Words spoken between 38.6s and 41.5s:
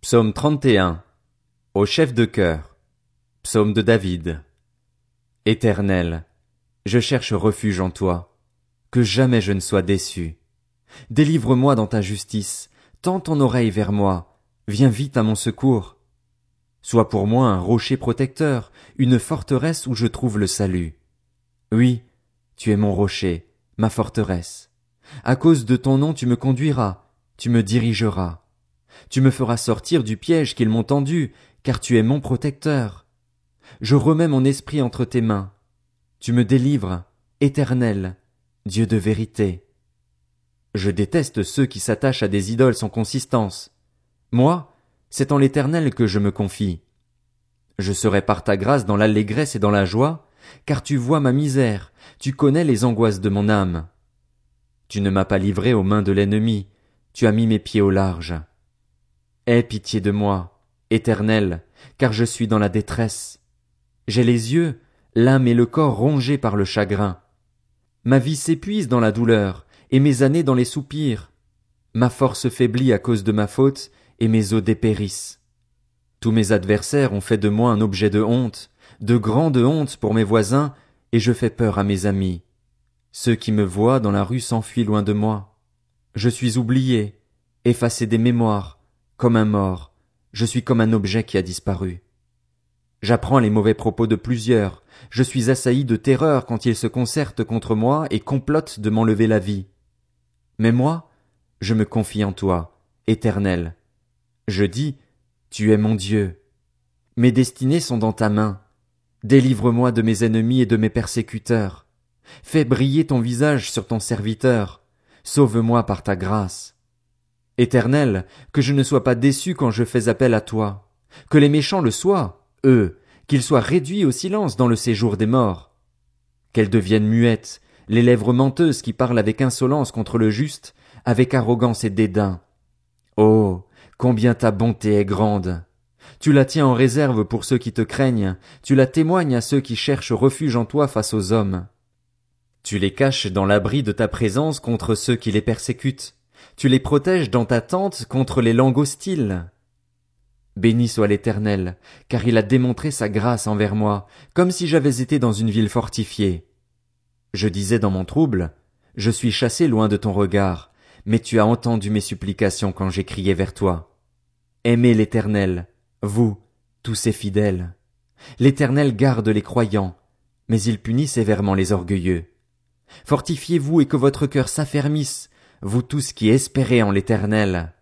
Dieu de vérité. Je déteste